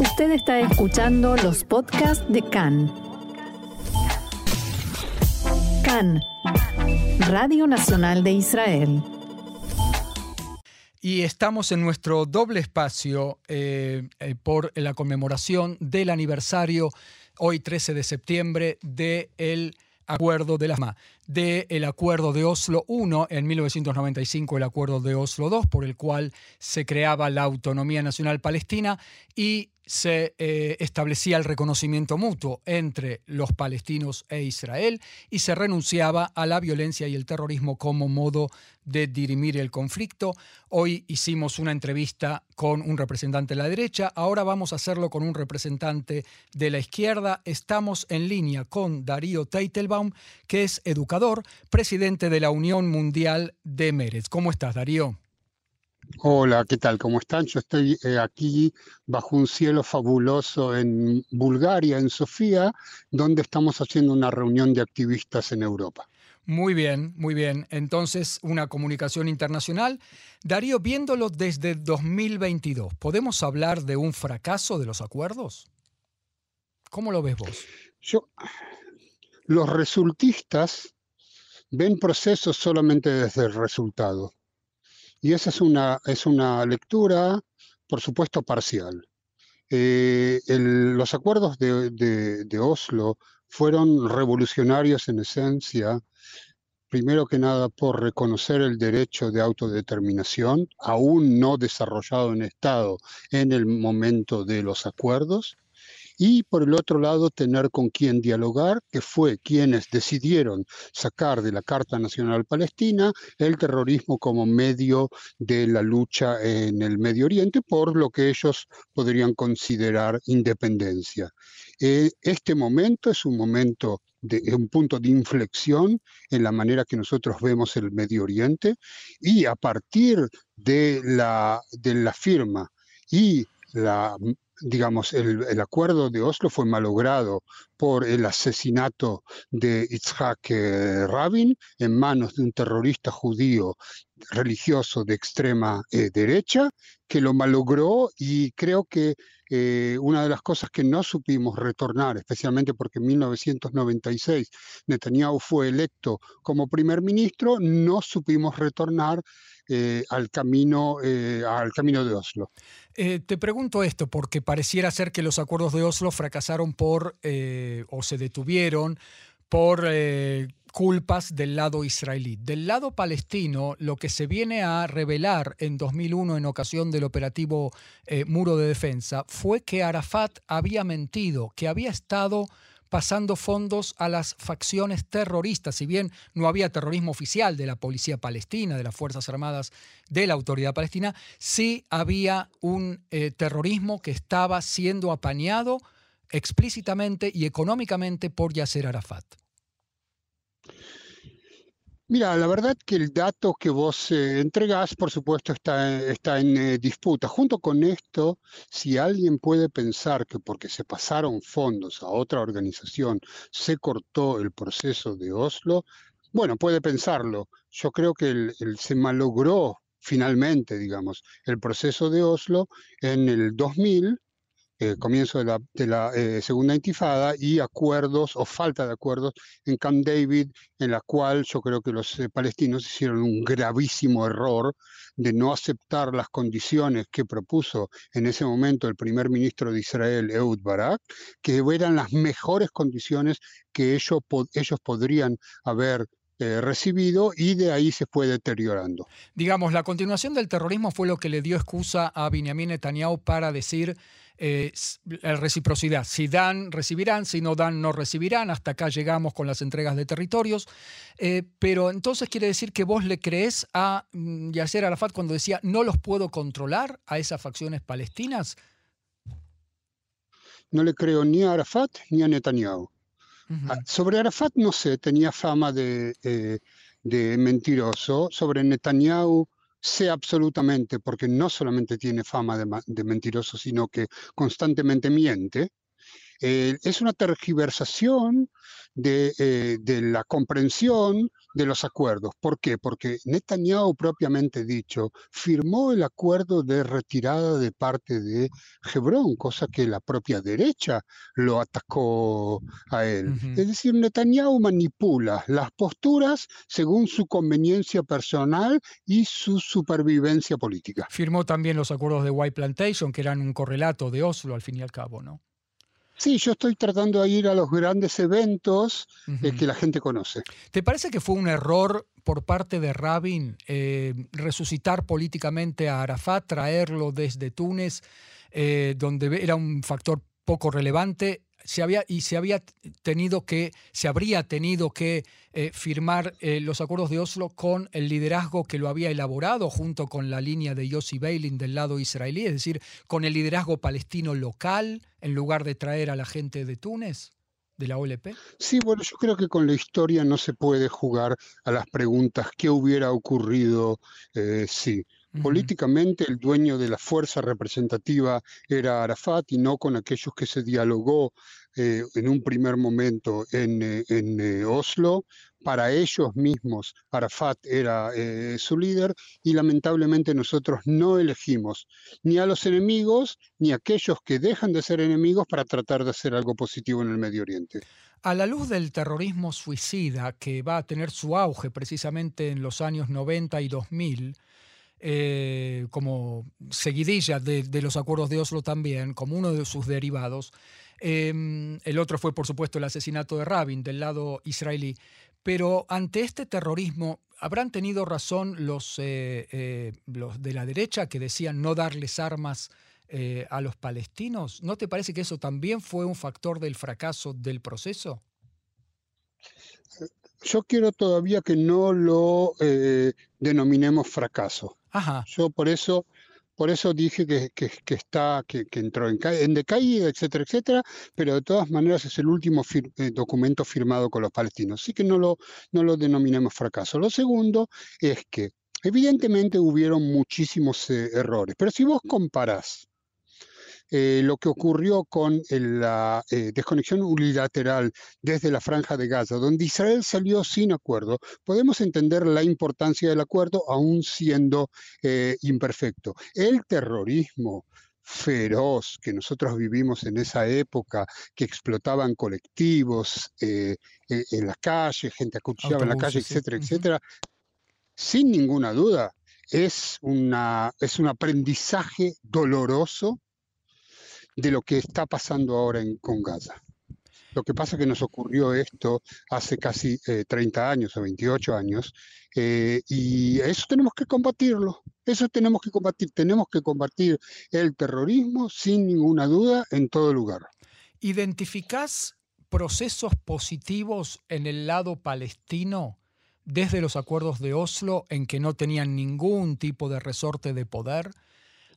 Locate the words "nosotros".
126.96-127.36, 370.34-370.80, 449.12-449.56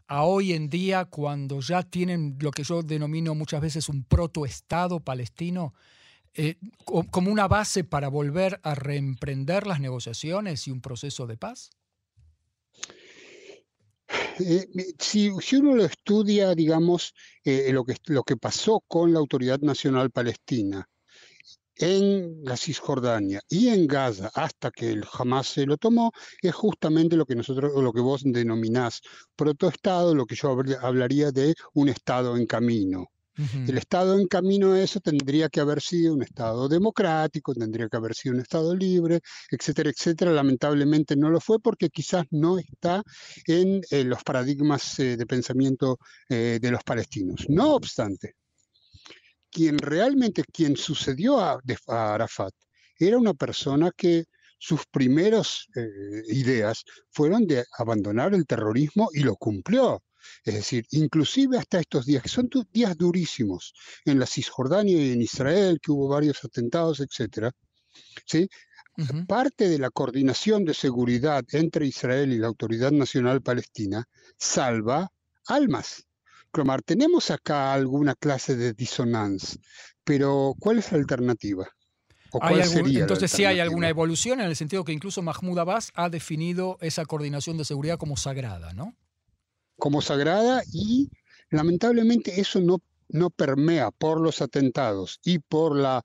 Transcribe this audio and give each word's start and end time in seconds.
A 0.07 0.23
hoy 0.23 0.53
en 0.53 0.69
día, 0.69 1.05
cuando 1.05 1.59
ya 1.59 1.83
tienen 1.83 2.37
lo 2.39 2.51
que 2.51 2.63
yo 2.63 2.81
denomino 2.81 3.35
muchas 3.35 3.61
veces 3.61 3.89
un 3.89 4.03
protoestado 4.03 4.99
palestino, 4.99 5.73
eh, 6.33 6.57
como 7.11 7.31
una 7.31 7.47
base 7.47 7.83
para 7.83 8.07
volver 8.07 8.59
a 8.63 8.75
reemprender 8.75 9.65
las 9.65 9.79
negociaciones 9.79 10.67
y 10.67 10.71
un 10.71 10.81
proceso 10.81 11.27
de 11.27 11.37
paz? 11.37 11.71
Eh, 14.39 14.67
si, 14.99 15.29
uno 15.29 15.75
lo 15.75 15.83
estudia, 15.83 16.53
digamos, 16.53 17.13
eh, 17.43 17.71
lo, 17.73 17.83
que, 17.83 17.95
lo 18.05 18.23
que 18.23 18.37
pasó 18.37 18.83
con 18.87 19.11
la 19.11 19.19
Autoridad 19.19 19.59
Nacional 19.59 20.11
Palestina, 20.11 20.87
en 21.79 22.43
la 22.43 22.57
Cisjordania 22.57 23.41
y 23.49 23.69
en 23.69 23.87
Gaza 23.87 24.31
hasta 24.33 24.71
que 24.71 24.91
el 24.91 25.05
Hamas 25.11 25.47
se 25.47 25.65
lo 25.65 25.77
tomó 25.77 26.11
es 26.41 26.53
justamente 26.55 27.15
lo 27.15 27.25
que 27.25 27.35
nosotros 27.35 27.71
lo 27.81 27.93
que 27.93 28.01
vos 28.01 28.21
denominás 28.25 29.01
protoestado, 29.35 30.15
lo 30.15 30.25
que 30.25 30.35
yo 30.35 30.57
hablaría 30.81 31.31
de 31.31 31.53
un 31.73 31.89
estado 31.89 32.37
en 32.37 32.45
camino. 32.45 33.07
El 33.37 33.77
estado 33.77 34.17
en 34.17 34.27
camino 34.27 34.71
a 34.71 34.81
eso 34.81 34.99
tendría 34.99 35.47
que 35.47 35.59
haber 35.59 35.79
sido 35.79 36.15
un 36.15 36.23
estado 36.23 36.67
democrático, 36.67 37.53
tendría 37.53 37.87
que 37.87 37.97
haber 37.97 38.15
sido 38.15 38.33
un 38.33 38.41
estado 38.41 38.75
libre, 38.75 39.19
etcétera, 39.51 39.91
etcétera. 39.91 40.31
Lamentablemente 40.31 41.15
no 41.15 41.29
lo 41.29 41.39
fue 41.39 41.59
porque 41.59 41.89
quizás 41.89 42.25
no 42.31 42.57
está 42.57 43.03
en 43.45 43.81
eh, 43.91 44.03
los 44.03 44.23
paradigmas 44.23 44.97
eh, 44.99 45.17
de 45.17 45.25
pensamiento 45.27 45.99
eh, 46.29 46.57
de 46.59 46.71
los 46.71 46.83
palestinos. 46.83 47.45
No 47.47 47.75
obstante, 47.75 48.33
quien 49.57 49.79
realmente, 49.79 50.43
quien 50.43 50.77
sucedió 50.77 51.39
a, 51.39 51.59
Arafat, 51.87 52.53
era 52.99 53.17
una 53.17 53.33
persona 53.33 53.89
que 53.97 54.25
sus 54.59 54.85
primeras 54.85 55.65
eh, 55.75 56.21
ideas 56.27 56.83
fueron 57.09 57.47
de 57.47 57.65
abandonar 57.79 58.35
el 58.35 58.45
terrorismo 58.45 59.09
y 59.13 59.21
lo 59.21 59.35
cumplió. 59.35 60.03
Es 60.43 60.53
decir, 60.53 60.85
inclusive 60.91 61.57
hasta 61.57 61.79
estos 61.79 62.05
días, 62.05 62.21
que 62.21 62.29
son 62.29 62.49
días 62.71 62.95
durísimos 62.95 63.73
en 64.05 64.19
la 64.19 64.27
Cisjordania 64.27 64.95
y 65.03 65.13
en 65.13 65.23
Israel, 65.23 65.79
que 65.81 65.91
hubo 65.91 66.07
varios 66.07 66.45
atentados, 66.45 66.99
etc. 66.99 67.49
¿sí? 68.27 68.47
Parte 69.27 69.69
de 69.69 69.79
la 69.79 69.89
coordinación 69.89 70.65
de 70.65 70.75
seguridad 70.75 71.43
entre 71.51 71.87
Israel 71.87 72.31
y 72.31 72.37
la 72.37 72.47
Autoridad 72.47 72.91
Nacional 72.91 73.41
Palestina 73.41 74.05
salva 74.37 75.11
almas. 75.47 76.06
Tenemos 76.85 77.29
acá 77.31 77.73
alguna 77.73 78.15
clase 78.15 78.55
de 78.55 78.73
disonancia, 78.73 79.59
pero 80.03 80.55
¿cuál 80.59 80.79
es 80.79 80.91
la 80.91 80.97
alternativa? 80.97 81.67
entonces 82.33 83.31
sí 83.31 83.45
hay 83.45 83.59
alguna 83.59 83.89
evolución 83.89 84.39
en 84.39 84.47
el 84.47 84.55
sentido 84.55 84.83
que 84.83 84.91
incluso 84.91 85.21
Mahmoud 85.21 85.59
Abbas 85.59 85.91
ha 85.95 86.09
definido 86.09 86.77
esa 86.81 87.05
coordinación 87.05 87.57
de 87.57 87.65
seguridad 87.65 87.97
como 87.97 88.17
sagrada, 88.17 88.73
¿no? 88.73 88.95
Como 89.77 90.01
sagrada 90.01 90.63
y 90.73 91.09
lamentablemente 91.49 92.41
eso 92.41 92.59
no 92.59 92.81
no 93.09 93.29
permea 93.29 93.91
por 93.91 94.21
los 94.21 94.41
atentados 94.41 95.19
y 95.23 95.39
por 95.39 95.75
la 95.75 96.03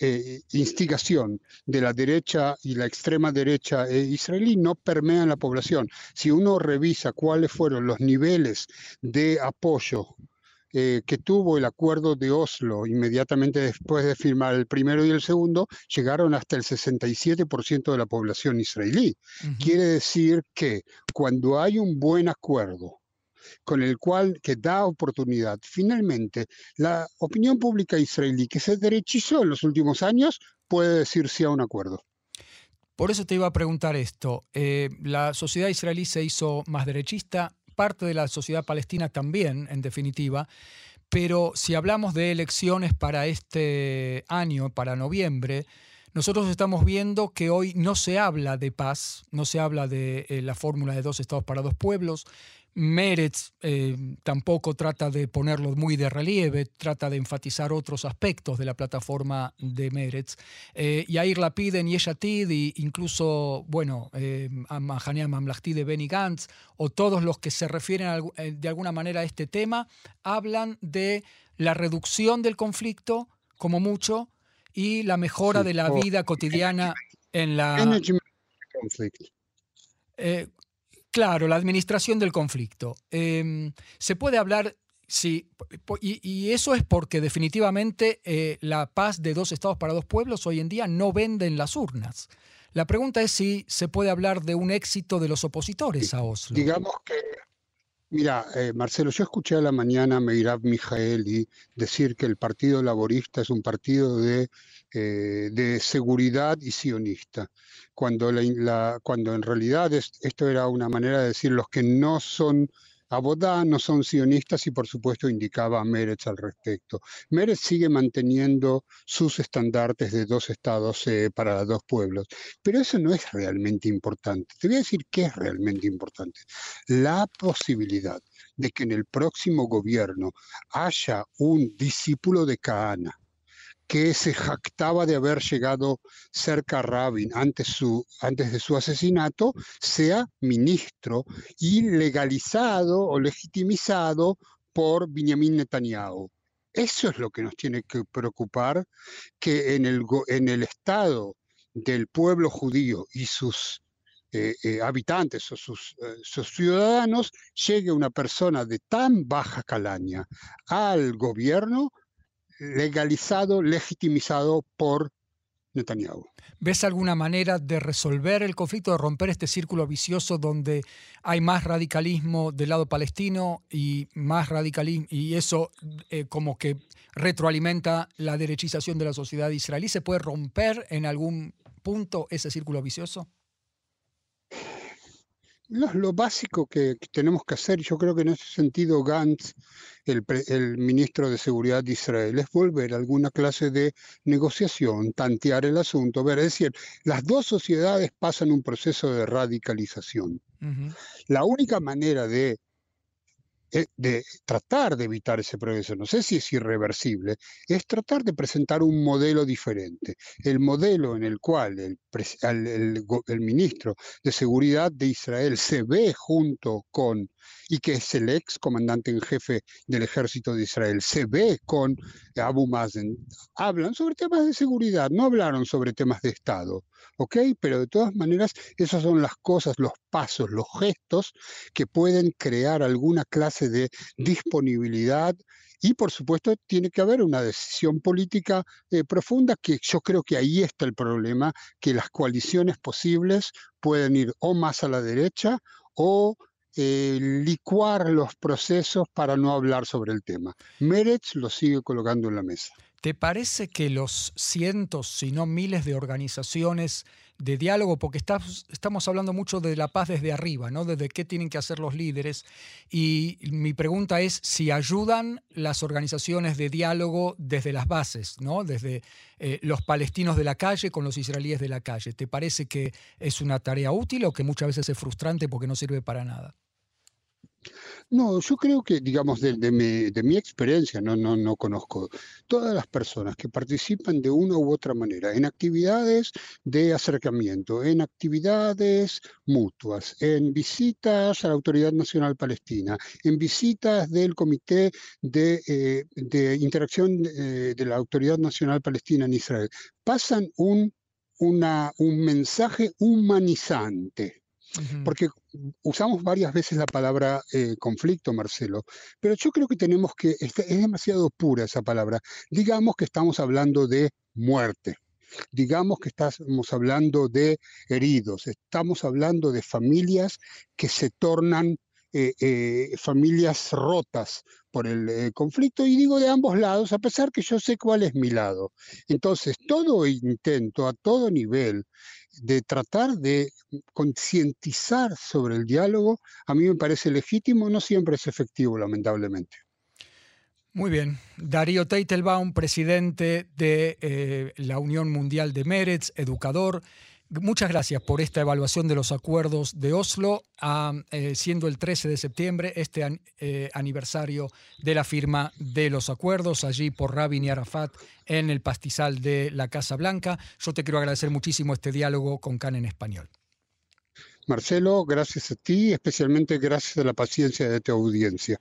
eh, 0.00 0.40
instigación 0.52 1.40
de 1.66 1.80
la 1.80 1.92
derecha 1.92 2.56
y 2.62 2.74
la 2.74 2.86
extrema 2.86 3.32
derecha 3.32 3.88
eh, 3.88 4.00
israelí, 4.00 4.56
no 4.56 4.74
permea 4.74 5.22
en 5.22 5.28
la 5.28 5.36
población. 5.36 5.88
Si 6.14 6.30
uno 6.30 6.58
revisa 6.58 7.12
cuáles 7.12 7.52
fueron 7.52 7.86
los 7.86 8.00
niveles 8.00 8.66
de 9.00 9.38
apoyo 9.40 10.16
eh, 10.74 11.02
que 11.04 11.18
tuvo 11.18 11.58
el 11.58 11.66
acuerdo 11.66 12.16
de 12.16 12.30
Oslo 12.30 12.86
inmediatamente 12.86 13.60
después 13.60 14.06
de 14.06 14.16
firmar 14.16 14.54
el 14.54 14.66
primero 14.66 15.04
y 15.04 15.10
el 15.10 15.20
segundo, 15.20 15.68
llegaron 15.94 16.32
hasta 16.32 16.56
el 16.56 16.62
67% 16.62 17.92
de 17.92 17.98
la 17.98 18.06
población 18.06 18.58
israelí. 18.58 19.14
Quiere 19.62 19.84
decir 19.84 20.44
que 20.54 20.84
cuando 21.12 21.60
hay 21.60 21.78
un 21.78 22.00
buen 22.00 22.30
acuerdo, 22.30 23.01
con 23.64 23.82
el 23.82 23.98
cual 23.98 24.38
que 24.42 24.56
da 24.56 24.84
oportunidad. 24.84 25.58
Finalmente, 25.62 26.46
la 26.76 27.06
opinión 27.18 27.58
pública 27.58 27.98
israelí 27.98 28.48
que 28.48 28.60
se 28.60 28.76
derechizó 28.76 29.42
en 29.42 29.50
los 29.50 29.62
últimos 29.62 30.02
años 30.02 30.40
puede 30.68 31.00
decir 31.00 31.28
sí 31.28 31.44
a 31.44 31.50
un 31.50 31.60
acuerdo. 31.60 32.04
Por 32.96 33.10
eso 33.10 33.24
te 33.24 33.34
iba 33.34 33.46
a 33.46 33.52
preguntar 33.52 33.96
esto. 33.96 34.44
Eh, 34.52 34.90
la 35.02 35.34
sociedad 35.34 35.68
israelí 35.68 36.04
se 36.04 36.22
hizo 36.22 36.62
más 36.66 36.86
derechista, 36.86 37.54
parte 37.74 38.06
de 38.06 38.14
la 38.14 38.28
sociedad 38.28 38.64
palestina 38.64 39.08
también, 39.08 39.66
en 39.70 39.80
definitiva. 39.80 40.48
Pero 41.08 41.52
si 41.54 41.74
hablamos 41.74 42.14
de 42.14 42.32
elecciones 42.32 42.94
para 42.94 43.26
este 43.26 44.24
año, 44.28 44.70
para 44.70 44.96
noviembre, 44.96 45.66
nosotros 46.14 46.48
estamos 46.48 46.84
viendo 46.84 47.30
que 47.30 47.50
hoy 47.50 47.72
no 47.74 47.94
se 47.94 48.18
habla 48.18 48.56
de 48.56 48.70
paz, 48.70 49.24
no 49.30 49.46
se 49.46 49.60
habla 49.60 49.88
de 49.88 50.26
eh, 50.28 50.42
la 50.42 50.54
fórmula 50.54 50.94
de 50.94 51.02
dos 51.02 51.20
estados 51.20 51.44
para 51.44 51.62
dos 51.62 51.74
pueblos, 51.74 52.26
Meretz 52.74 53.52
eh, 53.60 53.96
tampoco 54.22 54.74
trata 54.74 55.10
de 55.10 55.28
ponerlo 55.28 55.74
muy 55.76 55.96
de 55.96 56.08
relieve, 56.08 56.64
trata 56.64 57.10
de 57.10 57.18
enfatizar 57.18 57.72
otros 57.72 58.04
aspectos 58.04 58.58
de 58.58 58.64
la 58.64 58.74
plataforma 58.74 59.52
de 59.58 59.90
Meretz. 59.90 60.36
Eh, 60.74 61.04
Yair 61.08 61.38
Lapid 61.38 61.74
en 61.74 61.88
Yeshatid, 61.88 62.50
e 62.50 62.72
incluso, 62.76 63.64
bueno, 63.68 64.10
eh, 64.14 64.48
Mamlahti 64.50 65.74
de 65.74 65.84
Benny 65.84 66.08
Gantz, 66.08 66.46
o 66.76 66.88
todos 66.88 67.22
los 67.22 67.38
que 67.38 67.50
se 67.50 67.68
refieren 67.68 68.30
eh, 68.36 68.54
de 68.56 68.68
alguna 68.68 68.92
manera 68.92 69.20
a 69.20 69.24
este 69.24 69.46
tema, 69.46 69.88
hablan 70.22 70.78
de 70.80 71.24
la 71.58 71.74
reducción 71.74 72.40
del 72.40 72.56
conflicto, 72.56 73.28
como 73.58 73.80
mucho, 73.80 74.30
y 74.72 75.02
la 75.02 75.18
mejora 75.18 75.62
de 75.62 75.74
la 75.74 75.90
vida 75.90 76.24
cotidiana 76.24 76.94
en 77.32 77.56
la... 77.56 78.00
Eh, 80.16 80.46
Claro, 81.12 81.46
la 81.46 81.56
administración 81.56 82.18
del 82.18 82.32
conflicto. 82.32 82.96
Em, 83.10 83.72
se 83.98 84.16
puede 84.16 84.38
hablar, 84.38 84.76
sí, 85.06 85.46
y, 86.00 86.50
eso 86.52 86.74
es 86.74 86.82
porque 86.84 87.20
definitivamente 87.20 88.22
eh, 88.24 88.56
la 88.62 88.86
paz 88.86 89.20
de 89.20 89.34
dos 89.34 89.52
estados 89.52 89.76
para 89.76 89.92
dos 89.92 90.06
pueblos 90.06 90.46
hoy 90.46 90.58
en 90.58 90.70
día 90.70 90.86
no 90.86 91.12
vende 91.12 91.46
en 91.46 91.58
las 91.58 91.76
urnas. 91.76 92.28
La 92.72 92.86
pregunta 92.86 93.20
es 93.20 93.30
si 93.30 93.66
se 93.68 93.88
puede 93.88 94.08
hablar 94.08 94.40
de 94.40 94.54
un 94.54 94.70
éxito 94.70 95.18
de 95.18 95.28
los 95.28 95.44
opositores 95.44 96.14
a 96.14 96.22
Oslo. 96.22 96.56
Digamos 96.56 96.94
que, 97.04 97.20
mira, 98.12 98.46
eh, 98.54 98.72
Marcelo, 98.74 99.10
yo 99.10 99.24
escuché 99.24 99.56
a 99.56 99.60
la 99.60 99.72
mañana 99.72 100.18
a 100.18 100.20
Meirav 100.20 100.60
Mijaeli 100.62 101.48
decir 101.74 102.14
que 102.14 102.26
el 102.26 102.36
Partido 102.36 102.82
Laborista 102.82 103.40
es 103.40 103.50
un 103.50 103.62
partido 103.62 104.18
de, 104.18 104.48
eh, 104.92 105.48
de 105.52 105.80
seguridad 105.80 106.58
y 106.60 106.70
sionista 106.72 107.50
cuando, 107.94 108.30
la, 108.30 109.00
cuando 109.02 109.34
en 109.34 109.42
realidad 109.42 109.92
esto 109.92 110.48
era 110.48 110.68
una 110.68 110.88
manera 110.88 111.22
de 111.22 111.28
decir 111.28 111.52
los 111.52 111.68
que 111.68 111.82
no 111.82 112.20
son 112.20 112.68
Abodá 113.12 113.62
no 113.66 113.78
son 113.78 114.02
sionistas 114.04 114.66
y 114.66 114.70
por 114.70 114.86
supuesto 114.86 115.28
indicaba 115.28 115.78
a 115.78 115.84
Meretz 115.84 116.26
al 116.28 116.38
respecto. 116.38 117.02
Meretz 117.28 117.60
sigue 117.60 117.90
manteniendo 117.90 118.86
sus 119.04 119.38
estandartes 119.38 120.12
de 120.12 120.24
dos 120.24 120.48
estados 120.48 121.06
eh, 121.08 121.30
para 121.30 121.62
dos 121.66 121.82
pueblos, 121.86 122.26
pero 122.62 122.80
eso 122.80 122.98
no 122.98 123.12
es 123.12 123.30
realmente 123.32 123.86
importante. 123.88 124.54
Te 124.58 124.66
voy 124.66 124.76
a 124.76 124.78
decir 124.78 125.04
qué 125.10 125.26
es 125.26 125.36
realmente 125.36 125.86
importante. 125.86 126.40
La 126.86 127.26
posibilidad 127.38 128.18
de 128.56 128.70
que 128.70 128.84
en 128.84 128.92
el 128.92 129.04
próximo 129.04 129.68
gobierno 129.68 130.30
haya 130.70 131.22
un 131.36 131.76
discípulo 131.76 132.46
de 132.46 132.56
Caana 132.56 133.21
que 133.92 134.14
se 134.14 134.32
jactaba 134.32 135.04
de 135.04 135.16
haber 135.16 135.40
llegado 135.42 136.00
cerca 136.32 136.78
a 136.78 136.82
Rabin 136.82 137.30
antes, 137.34 137.76
de 137.78 138.58
su 138.58 138.74
asesinato, 138.74 139.52
sea 139.82 140.26
ministro 140.40 141.26
y 141.58 141.82
legalizado 141.82 143.02
o 143.02 143.20
legitimizado 143.20 144.38
por 144.72 145.10
Benjamin 145.10 145.58
Netanyahu. 145.58 146.30
Eso 146.72 147.10
es 147.10 147.18
lo 147.18 147.28
que 147.28 147.42
nos 147.42 147.54
tiene 147.54 147.82
que 147.82 148.02
preocupar, 148.10 148.82
que 149.38 149.74
en 149.74 149.84
el, 149.84 150.62
estado 150.62 151.36
del 151.74 152.06
pueblo 152.06 152.48
judío 152.48 153.04
y 153.12 153.26
sus 153.26 153.82
eh, 154.32 154.54
eh, 154.62 154.80
habitantes 154.80 155.52
o 155.52 155.54
eh, 155.54 156.16
sus, 156.22 156.48
ciudadanos 156.48 157.30
llegue 157.66 157.92
una 157.92 158.08
persona 158.08 158.64
de 158.64 158.78
tan 158.88 159.28
baja 159.28 159.62
calaña 159.62 160.26
al 160.68 161.12
gobierno 161.18 161.90
legalizado, 162.58 163.62
legitimizado 163.62 164.64
por 164.76 165.10
Netanyahu. 165.74 166.26
¿Ves 166.60 166.84
alguna 166.84 167.14
manera 167.14 167.58
de 167.58 167.80
resolver 167.80 168.42
el 168.42 168.54
conflicto, 168.54 168.92
de 168.92 168.98
romper 168.98 169.30
este 169.30 169.46
círculo 169.46 169.86
vicioso 169.86 170.38
donde 170.38 170.82
hay 171.22 171.40
más 171.40 171.64
radicalismo 171.64 172.52
del 172.52 172.68
lado 172.68 172.86
palestino 172.86 173.64
y 173.70 174.08
más 174.14 174.48
radicalismo, 174.48 175.06
y 175.10 175.34
eso 175.34 175.70
eh, 176.10 176.26
como 176.26 176.58
que 176.58 176.76
retroalimenta 177.14 178.08
la 178.16 178.36
derechización 178.36 178.98
de 178.98 179.06
la 179.06 179.12
sociedad 179.12 179.50
israelí? 179.50 179.88
¿Se 179.88 180.02
puede 180.02 180.20
romper 180.20 180.86
en 180.90 181.06
algún 181.06 181.54
punto 181.82 182.26
ese 182.30 182.50
círculo 182.50 182.82
vicioso? 182.82 183.28
Lo 185.72 186.12
básico 186.12 186.66
que, 186.66 186.96
tenemos 187.10 187.42
que 187.46 187.54
hacer, 187.54 187.80
yo 187.80 187.96
creo 187.96 188.14
que 188.14 188.22
en 188.22 188.28
ese 188.28 188.44
sentido 188.44 189.02
Gantz, 189.02 189.54
el, 190.04 190.24
el, 190.48 190.76
ministro 190.76 191.30
de 191.30 191.38
Seguridad 191.38 191.82
de 191.82 191.92
Israel, 191.92 192.38
es 192.38 192.46
volver 192.52 192.92
a 192.92 192.96
alguna 192.96 193.30
clase 193.30 193.70
de 193.70 193.94
negociación, 194.24 195.12
tantear 195.12 195.64
el 195.64 195.78
asunto, 195.78 196.24
ver, 196.24 196.38
es 196.38 196.44
decir, 196.44 196.72
las 197.04 197.24
dos 197.24 197.46
sociedades 197.46 198.10
pasan 198.18 198.50
un 198.50 198.62
proceso 198.62 199.12
de 199.12 199.26
radicalización. 199.26 200.40
La 201.26 201.44
única 201.44 201.80
manera 201.80 202.28
de 202.28 202.58
de 203.96 204.22
tratar 204.44 204.96
de 204.96 205.04
evitar 205.04 205.40
ese 205.40 205.58
progreso, 205.58 205.96
no 205.96 206.06
sé 206.06 206.22
si 206.22 206.36
es 206.36 206.52
irreversible, 206.52 207.36
es 207.66 207.86
tratar 207.86 208.22
de 208.22 208.34
presentar 208.34 208.82
un 208.82 209.02
modelo 209.02 209.44
diferente. 209.44 210.16
El 210.44 210.60
modelo 210.60 211.16
en 211.16 211.24
el 211.24 211.38
cual 211.38 211.78
el, 211.78 211.98
el, 212.42 213.40
ministro 213.40 213.94
de 214.22 214.32
Seguridad 214.32 214.92
de 214.92 215.06
Israel 215.06 215.56
se 215.56 215.82
ve 215.82 216.12
junto 216.16 216.84
con, 216.90 217.28
y 217.68 217.78
que 217.78 217.94
es 217.94 218.14
el 218.14 218.28
ex 218.28 218.58
comandante 218.58 219.10
en 219.10 219.20
jefe 219.20 219.62
del 219.86 220.02
ejército 220.02 220.54
de 220.54 220.64
Israel, 220.64 221.00
se 221.00 221.26
ve 221.26 221.58
con 221.64 221.96
Abu 222.36 222.66
Mazen, 222.66 223.16
hablan 223.54 223.94
sobre 223.94 224.14
temas 224.14 224.46
de 224.46 224.54
seguridad, 224.54 225.10
no 225.10 225.24
hablaron 225.24 225.64
sobre 225.64 225.92
temas 225.92 226.20
de 226.22 226.30
Estado. 226.30 226.84
¿ok? 227.18 227.36
Pero 227.60 227.78
de 227.80 227.86
todas 227.86 228.14
maneras, 228.14 228.52
esas 228.76 229.02
son 229.02 229.22
las 229.22 229.34
cosas, 229.36 229.74
los 229.78 229.92
pasos, 230.12 230.50
los 230.50 230.66
gestos 230.78 231.32
que 231.72 231.86
pueden 231.86 232.32
crear 232.36 232.82
alguna 232.82 233.24
clase 233.24 233.70
de 233.70 233.88
disponibilidad 234.18 235.34
y 235.80 235.94
por 235.94 236.12
supuesto 236.12 236.54
tiene 236.66 236.90
que 236.90 237.00
haber 237.00 237.22
una 237.22 237.42
decisión 237.42 238.00
política 238.00 238.62
eh, 238.90 239.04
profunda 239.04 239.56
que 239.60 239.78
yo 239.82 240.00
creo 240.00 240.22
que 240.22 240.36
ahí 240.36 240.62
está 240.62 240.84
el 240.84 240.94
problema, 240.94 241.52
que 241.80 241.94
las 241.94 242.10
coaliciones 242.10 242.76
posibles 242.78 243.50
pueden 243.80 244.14
ir 244.14 244.32
o 244.38 244.54
más 244.54 244.84
a 244.84 244.88
la 244.88 245.00
derecha 245.00 245.58
o 245.94 246.36
eh, 246.76 247.18
licuar 247.20 248.10
los 248.10 248.36
procesos 248.36 249.08
para 249.12 249.36
no 249.36 249.52
hablar 249.52 249.84
sobre 249.86 250.12
el 250.12 250.22
tema. 250.22 250.54
Meretz 250.78 251.34
lo 251.34 251.50
sigue 251.50 251.82
colocando 251.82 252.28
en 252.28 252.36
la 252.36 252.42
mesa. 252.42 252.72
¿Te 253.02 253.14
parece 253.14 253.66
que 253.66 253.90
los 253.90 254.32
cientos, 254.36 255.08
si 255.08 255.32
no 255.32 255.44
miles 255.44 255.84
de 255.84 255.96
organizaciones 255.96 257.04
de 257.42 257.58
diálogo, 257.58 257.98
porque 257.98 258.18
estamos 258.18 259.08
hablando 259.08 259.32
mucho 259.32 259.60
de 259.60 259.74
la 259.74 259.88
paz 259.88 260.08
desde 260.08 260.32
arriba, 260.32 260.70
¿no? 260.70 260.84
Desde 260.84 261.08
qué 261.08 261.24
tienen 261.24 261.50
que 261.50 261.58
hacer 261.58 261.80
los 261.80 261.94
líderes. 261.94 262.44
Y 262.88 263.38
mi 263.50 263.74
pregunta 263.74 264.20
es 264.20 264.38
si 264.44 264.70
ayudan 264.70 265.42
las 265.50 265.82
organizaciones 265.82 266.56
de 266.56 266.70
diálogo 266.70 267.34
desde 267.38 267.72
las 267.72 267.88
bases, 267.88 268.40
¿no? 268.40 268.62
Desde 268.62 269.02
eh, 269.40 269.58
los 269.62 269.82
palestinos 269.82 270.36
de 270.36 270.44
la 270.44 270.54
calle 270.54 270.92
con 270.92 271.02
los 271.02 271.18
israelíes 271.18 271.58
de 271.58 271.68
la 271.68 271.80
calle. 271.80 272.12
¿Te 272.12 272.28
parece 272.28 272.66
que 272.66 272.94
es 273.18 273.40
una 273.40 273.58
tarea 273.58 273.90
útil 273.90 274.24
o 274.24 274.32
que 274.32 274.44
muchas 274.44 274.68
veces 274.68 274.88
es 274.88 274.96
frustrante 274.96 275.48
porque 275.48 275.66
no 275.66 275.74
sirve 275.74 276.00
para 276.00 276.24
nada? 276.24 276.54
No, 278.10 278.40
yo 278.40 278.56
creo 278.56 278.82
que, 278.82 279.00
digamos, 279.00 279.40
de, 279.40 279.70
mi, 279.72 280.36
experiencia, 280.36 281.00
no, 281.00 281.16
no, 281.16 281.36
no 281.36 281.56
conozco 281.56 282.08
todas 282.46 282.74
las 282.74 282.86
personas 282.86 283.36
que 283.36 283.48
participan 283.48 284.20
de 284.20 284.30
una 284.30 284.58
u 284.58 284.70
otra 284.72 284.94
manera 284.94 285.34
en 285.34 285.44
actividades 285.44 286.32
de 286.64 286.92
acercamiento, 286.92 287.82
en 287.84 288.00
actividades 288.00 289.20
mutuas, 289.46 290.16
en 290.20 290.52
visitas 290.52 291.44
a 291.44 291.48
la 291.48 291.54
Autoridad 291.54 291.92
Nacional 291.92 292.36
Palestina, 292.36 292.98
en 293.24 293.38
visitas 293.38 294.10
del 294.10 294.34
Comité 294.34 294.90
de, 295.20 295.62
eh, 295.66 296.04
Interacción 296.60 297.24
eh, 297.24 297.74
de 297.76 297.86
la 297.86 297.96
Autoridad 297.96 298.38
Nacional 298.38 298.82
Palestina 298.82 299.24
en 299.24 299.34
Israel, 299.34 299.68
pasan 300.04 300.48
un, 300.56 300.92
mensaje 301.98 302.92
humanizante 302.98 304.41
porque 305.04 305.28
usamos 305.82 306.22
varias 306.22 306.52
veces 306.52 306.78
la 306.78 306.86
palabra 306.86 307.42
eh, 307.52 307.76
conflicto, 307.78 308.32
Marcelo, 308.32 308.84
pero 309.20 309.34
yo 309.34 309.50
creo 309.50 309.66
que 309.66 309.76
tenemos 309.76 310.12
que, 310.16 310.30
es, 310.38 310.58
es 310.58 310.80
demasiado 310.80 311.30
pura 311.30 311.64
esa 311.64 311.82
palabra. 311.82 312.18
Digamos 312.50 312.94
que 312.96 313.04
estamos 313.04 313.40
hablando 313.40 313.86
de 313.86 314.10
muerte, 314.34 314.96
digamos 315.50 315.98
que 315.98 316.08
estamos 316.08 316.72
hablando 316.72 317.28
de 317.28 317.58
heridos, 317.88 318.46
estamos 318.46 319.04
hablando 319.04 319.52
de 319.52 319.62
familias 319.62 320.38
que 320.76 320.88
se 320.88 321.10
tornan 321.10 321.76
eh, 322.14 322.34
eh, 322.40 322.90
familias 322.98 323.70
rotas 323.72 324.42
por 324.70 324.86
el 324.86 325.32
conflicto, 325.32 325.86
y 325.86 325.96
digo 325.96 326.18
de 326.18 326.28
ambos 326.28 326.58
lados, 326.58 326.92
a 326.92 326.98
pesar 326.98 327.30
que 327.30 327.42
yo 327.42 327.58
sé 327.58 327.78
cuál 327.78 328.02
es 328.02 328.14
mi 328.14 328.30
lado. 328.30 328.72
Entonces, 329.08 329.56
todo 329.66 330.06
intento 330.06 330.88
a 330.88 330.92
todo 330.92 331.30
nivel 331.30 331.84
de 332.40 332.62
tratar 332.62 333.12
de 333.12 333.50
concientizar 333.92 335.16
sobre 335.16 335.56
el 335.56 335.66
diálogo, 335.66 336.18
a 336.46 336.54
mí 336.54 336.64
me 336.68 336.74
parece 336.74 337.10
legítimo, 337.10 337.68
no 337.68 337.80
siempre 337.80 338.16
es 338.16 338.26
efectivo, 338.26 338.78
lamentablemente. 338.78 339.58
Muy 340.74 340.90
bien. 340.90 341.18
Darío 341.36 341.86
Teitelbaum, 341.86 342.54
presidente 342.54 343.46
de 343.56 343.98
eh, 344.00 344.52
la 344.56 344.78
Unión 344.78 345.12
Mundial 345.12 345.52
de 345.52 345.64
Meretz, 345.64 346.12
educador. 346.16 346.82
Muchas 347.40 347.70
gracias 347.70 348.02
por 348.02 348.20
esta 348.20 348.42
evaluación 348.42 348.88
de 348.88 348.94
los 348.94 349.10
acuerdos 349.10 349.80
de 349.80 349.94
Oslo, 349.94 350.42
eh, 351.10 351.34
siendo 351.34 351.66
el 351.66 351.78
13 351.78 352.08
de 352.08 352.18
septiembre 352.18 352.74
este 352.76 353.22
eh, 353.38 353.70
aniversario 353.72 354.48
de 354.82 354.94
la 354.94 355.02
firma 355.02 355.50
de 355.56 355.88
los 355.88 356.10
acuerdos 356.10 356.62
allí 356.62 356.90
por 356.90 357.14
Rabin 357.14 357.44
y 357.44 357.48
Arafat 357.48 357.90
en 358.26 358.50
el 358.50 358.60
pastizal 358.60 359.22
de 359.22 359.50
la 359.50 359.68
Casa 359.68 359.96
Blanca. 359.96 360.38
Yo 360.58 360.74
te 360.74 360.84
quiero 360.84 360.98
agradecer 360.98 361.30
muchísimo 361.30 361.72
este 361.72 361.90
diálogo 361.90 362.38
con 362.38 362.58
Can 362.58 362.76
en 362.76 362.84
español. 362.84 363.30
Marcelo, 364.46 365.06
gracias 365.06 365.52
a 365.52 365.54
ti, 365.54 365.94
especialmente 365.94 366.58
gracias 366.58 366.98
a 366.98 367.04
la 367.04 367.14
paciencia 367.14 367.66
de 367.66 367.80
tu 367.80 367.92
audiencia. 367.92 368.60